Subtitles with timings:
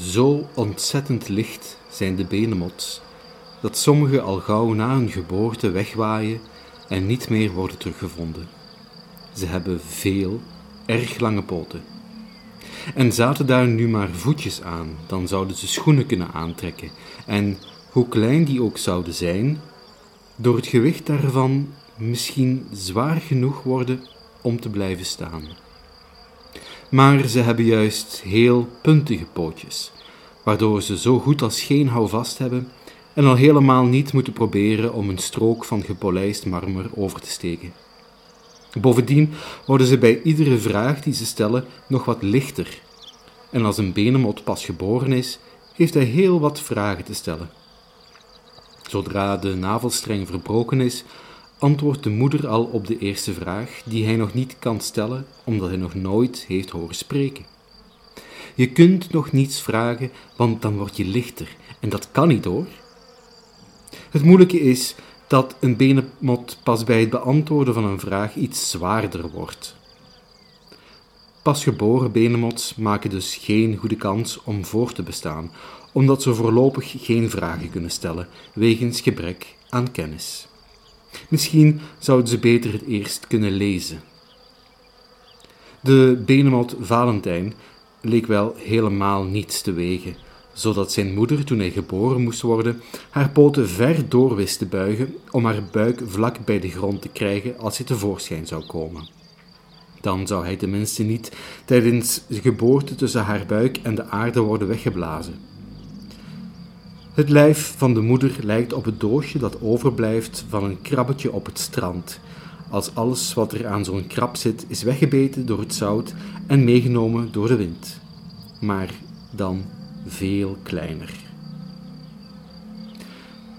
[0.00, 3.00] Zo ontzettend licht zijn de benemots
[3.60, 6.40] dat sommige al gauw na hun geboorte wegwaaien
[6.88, 8.48] en niet meer worden teruggevonden.
[9.32, 10.40] Ze hebben veel,
[10.86, 11.82] erg lange poten.
[12.94, 16.90] En zaten daar nu maar voetjes aan, dan zouden ze schoenen kunnen aantrekken.
[17.26, 17.58] En
[17.90, 19.60] hoe klein die ook zouden zijn,
[20.36, 24.04] door het gewicht daarvan misschien zwaar genoeg worden
[24.40, 25.42] om te blijven staan.
[26.90, 29.92] Maar ze hebben juist heel puntige pootjes,
[30.44, 32.68] waardoor ze zo goed als geen houvast hebben
[33.14, 37.72] en al helemaal niet moeten proberen om een strook van gepolijst marmer over te steken.
[38.80, 39.32] Bovendien
[39.66, 42.80] worden ze bij iedere vraag die ze stellen nog wat lichter.
[43.50, 45.38] En als een benemot pas geboren is,
[45.74, 47.50] heeft hij heel wat vragen te stellen.
[48.88, 51.04] Zodra de navelstreng verbroken is,
[51.60, 55.68] antwoordt de moeder al op de eerste vraag, die hij nog niet kan stellen omdat
[55.68, 57.44] hij nog nooit heeft horen spreken.
[58.54, 61.56] Je kunt nog niets vragen, want dan word je lichter.
[61.80, 62.66] En dat kan niet hoor.
[64.10, 64.94] Het moeilijke is
[65.26, 69.76] dat een benemot pas bij het beantwoorden van een vraag iets zwaarder wordt.
[71.42, 75.50] Pasgeboren benemots maken dus geen goede kans om voor te bestaan,
[75.92, 80.49] omdat ze voorlopig geen vragen kunnen stellen, wegens gebrek aan kennis.
[81.28, 84.00] Misschien zouden ze beter het eerst kunnen lezen.
[85.80, 87.54] De benemot Valentijn
[88.00, 90.16] leek wel helemaal niets te wegen
[90.52, 95.14] zodat zijn moeder, toen hij geboren moest worden, haar poten ver door wist te buigen
[95.30, 99.08] om haar buik vlak bij de grond te krijgen als hij tevoorschijn zou komen.
[100.00, 101.32] Dan zou hij tenminste niet
[101.64, 105.49] tijdens de geboorte tussen haar buik en de aarde worden weggeblazen.
[107.14, 111.46] Het lijf van de moeder lijkt op het doosje dat overblijft van een krabbetje op
[111.46, 112.20] het strand,
[112.68, 116.14] als alles wat er aan zo'n krab zit is weggebeten door het zout
[116.46, 118.00] en meegenomen door de wind.
[118.60, 118.90] Maar
[119.30, 119.64] dan
[120.06, 121.12] veel kleiner.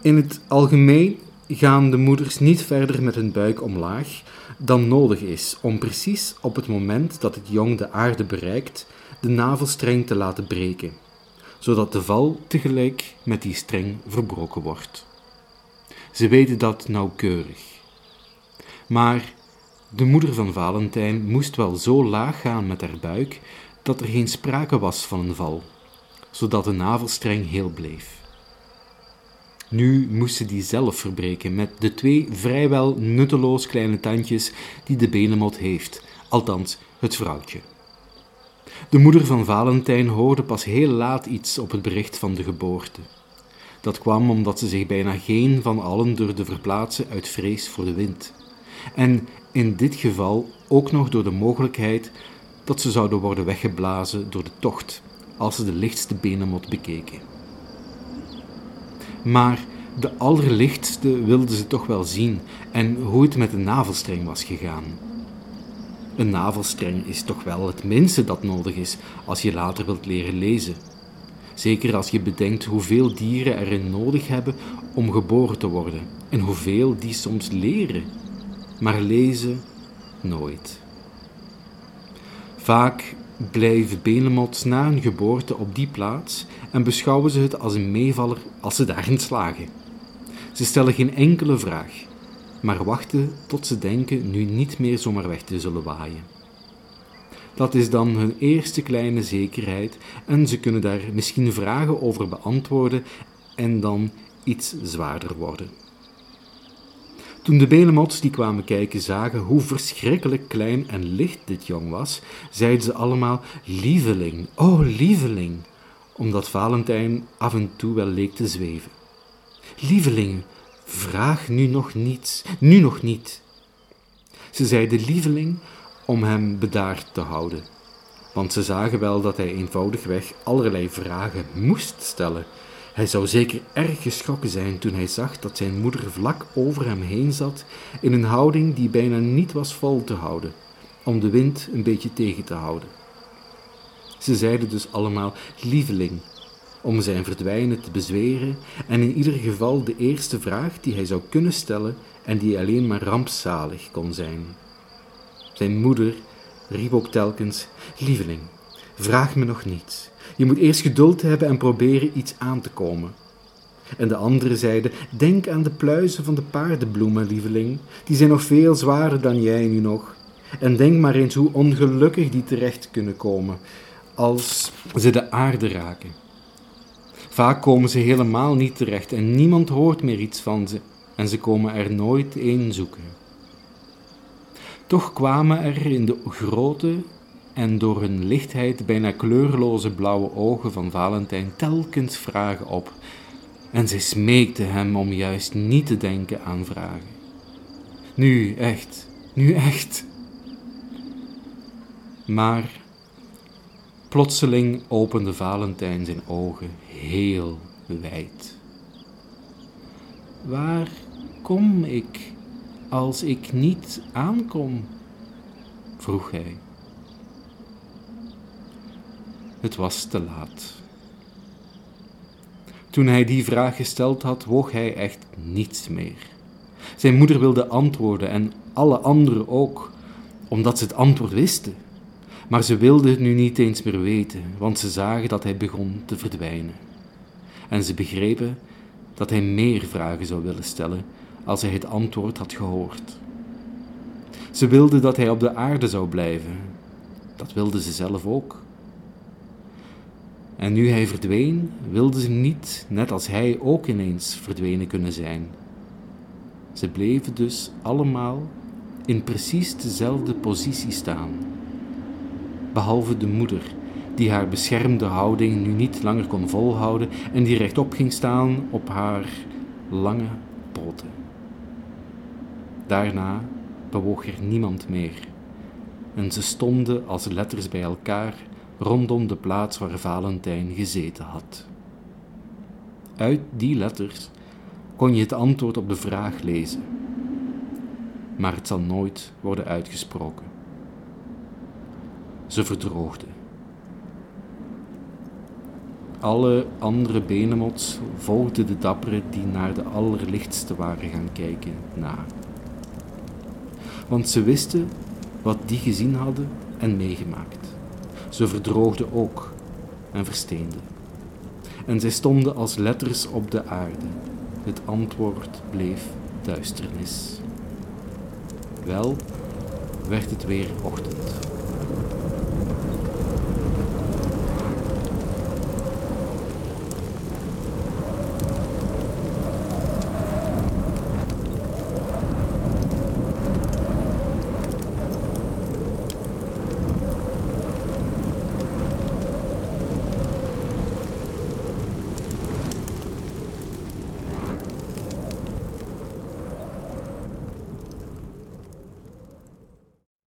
[0.01, 4.22] In het algemeen gaan de moeders niet verder met hun buik omlaag
[4.57, 8.88] dan nodig is om precies op het moment dat het jong de aarde bereikt,
[9.22, 10.91] de navelstreng te laten breken,
[11.61, 15.05] zodat de val tegelijk met die streng verbroken wordt.
[16.11, 17.79] Ze weten dat nauwkeurig.
[18.88, 19.33] Maar
[19.89, 23.39] de moeder van Valentijn moest wel zo laag gaan met haar buik
[23.83, 25.63] dat er geen sprake was van een val
[26.31, 28.19] zodat de navelstreng heel bleef.
[29.69, 34.51] Nu moest ze die zelf verbreken met de twee vrijwel nutteloos kleine tandjes
[34.83, 37.59] die de benemot heeft, althans het vrouwtje.
[38.90, 43.02] De moeder van Valentijn hoorde pas heel laat iets op het bericht van de geboorte.
[43.81, 47.94] Dat kwam omdat ze zich bijna geen van allen durfde verplaatsen uit vrees voor de
[47.94, 48.34] wind.
[48.96, 52.12] En in dit geval ook nog door de mogelijkheid
[52.64, 55.02] dat ze zouden worden weggeblazen door de tocht
[55.38, 57.19] als ze de lichtste benemot bekeken.
[59.24, 59.59] Maar
[60.00, 62.40] de allerlichtste wilden ze toch wel zien
[62.72, 64.84] en hoe het met de navelstreng was gegaan.
[66.16, 70.38] Een navelstreng is toch wel het minste dat nodig is als je later wilt leren
[70.38, 70.75] lezen.
[71.53, 74.55] Zeker als je bedenkt hoeveel dieren erin nodig hebben
[74.94, 78.03] om geboren te worden en hoeveel die soms leren,
[78.79, 79.61] maar lezen
[80.21, 80.79] nooit.
[82.57, 83.16] Vaak
[83.51, 88.38] blijven benemots na hun geboorte op die plaats en beschouwen ze het als een meevaller
[88.59, 89.67] als ze daarin slagen.
[90.51, 91.91] Ze stellen geen enkele vraag,
[92.61, 96.23] maar wachten tot ze denken nu niet meer zomaar weg te zullen waaien.
[97.53, 103.03] Dat is dan hun eerste kleine zekerheid en ze kunnen daar misschien vragen over beantwoorden
[103.55, 104.11] en dan
[104.44, 105.69] iets zwaarder worden.
[107.44, 112.21] Toen de benemots die kwamen kijken zagen hoe verschrikkelijk klein en licht dit jong was,
[112.51, 115.57] zeiden ze allemaal lieveling, oh lieveling,
[116.11, 118.91] omdat Valentijn af en toe wel leek te zweven.
[119.79, 120.41] Lieveling,
[120.91, 123.41] vraag nu nog niets, nu nog niet.
[124.52, 125.59] Ze zeiden lieveling
[126.06, 127.63] om hem bedaard te houden,
[128.33, 132.45] want ze zagen wel dat hij eenvoudigweg allerlei vragen moest stellen
[132.94, 137.01] hij zou zeker erg geschrokken zijn toen hij zag dat zijn moeder vlak over hem
[137.01, 137.65] heen zat,
[138.01, 140.54] in een houding die bijna niet was vol te houden,
[141.04, 142.89] om de wind een beetje tegen te houden.
[144.19, 146.12] Ze zeiden dus allemaal lieveling,
[146.81, 148.57] om zijn verdwijnen te bezweren
[148.88, 151.95] en in ieder geval de eerste vraag die hij zou kunnen stellen
[152.25, 154.45] en die alleen maar rampzalig kon zijn.
[155.54, 156.13] Zijn moeder
[156.69, 157.68] riep ook telkens:
[157.98, 158.39] Lieveling,
[158.95, 160.10] vraag me nog niets.
[160.36, 163.13] Je moet eerst geduld hebben en proberen iets aan te komen.
[163.98, 167.77] En de anderen zeiden: Denk aan de pluizen van de paardenbloemen, lieveling.
[168.04, 170.16] Die zijn nog veel zwaarder dan jij nu nog.
[170.60, 173.57] En denk maar eens hoe ongelukkig die terecht kunnen komen
[174.16, 176.10] als ze de aarde raken.
[177.33, 180.80] Vaak komen ze helemaal niet terecht en niemand hoort meer iets van ze
[181.16, 183.04] en ze komen er nooit een zoeken.
[184.88, 186.95] Toch kwamen er in de grote
[187.54, 192.94] en door hun lichtheid bijna kleurloze blauwe ogen van Valentijn telkens vragen op
[193.72, 197.10] en zij smeekte hem om juist niet te denken aan vragen.
[198.13, 200.06] Nu echt, nu echt.
[202.25, 202.81] Maar
[204.12, 208.58] plotseling opende Valentijn zijn ogen heel wijd.
[210.44, 210.92] Waar
[211.42, 212.34] kom ik
[212.90, 214.86] als ik niet aankom?
[215.98, 216.56] vroeg hij.
[219.60, 220.74] Het was te laat.
[222.90, 226.30] Toen hij die vraag gesteld had, woog hij echt niets meer.
[226.96, 229.92] Zijn moeder wilde antwoorden en alle anderen ook,
[230.48, 231.75] omdat ze het antwoord wisten.
[232.51, 236.01] Maar ze wilden het nu niet eens meer weten, want ze zagen dat hij begon
[236.06, 236.74] te verdwijnen.
[237.69, 238.57] En ze begrepen
[239.13, 241.06] dat hij meer vragen zou willen stellen
[241.44, 243.18] als hij het antwoord had gehoord.
[244.51, 246.57] Ze wilden dat hij op de aarde zou blijven.
[247.36, 248.62] Dat wilden ze zelf ook.
[250.56, 255.48] En nu hij verdween, wilden ze niet, net als hij, ook ineens verdwenen kunnen zijn.
[256.74, 258.48] Ze bleven dus allemaal
[259.06, 261.50] in precies dezelfde positie staan.
[262.73, 263.62] Behalve de moeder,
[264.15, 268.89] die haar beschermde houding nu niet langer kon volhouden en die rechtop ging staan op
[268.89, 269.25] haar
[269.89, 270.27] lange
[270.71, 271.09] poten.
[272.88, 273.41] Daarna
[273.89, 275.27] bewoog er niemand meer
[276.15, 278.33] en ze stonden als letters bij elkaar
[278.77, 281.67] rondom de plaats waar Valentijn gezeten had.
[283.15, 284.29] Uit die letters
[284.95, 286.83] kon je het antwoord op de vraag lezen,
[288.35, 290.50] maar het zal nooit worden uitgesproken.
[292.51, 293.25] Ze verdroogde.
[296.19, 302.25] Alle andere benemots volgden de dapperen die naar de allerlichtste waren gaan kijken na.
[304.07, 304.89] Want ze wisten
[305.42, 307.68] wat die gezien hadden en meegemaakt.
[308.30, 309.53] Ze verdroogden ook
[310.12, 310.81] en versteenden.
[311.86, 314.07] En zij stonden als letters op de aarde.
[314.63, 316.07] Het antwoord bleef
[316.42, 317.39] duisternis.
[318.86, 319.15] Wel
[320.07, 321.50] werd het weer ochtend.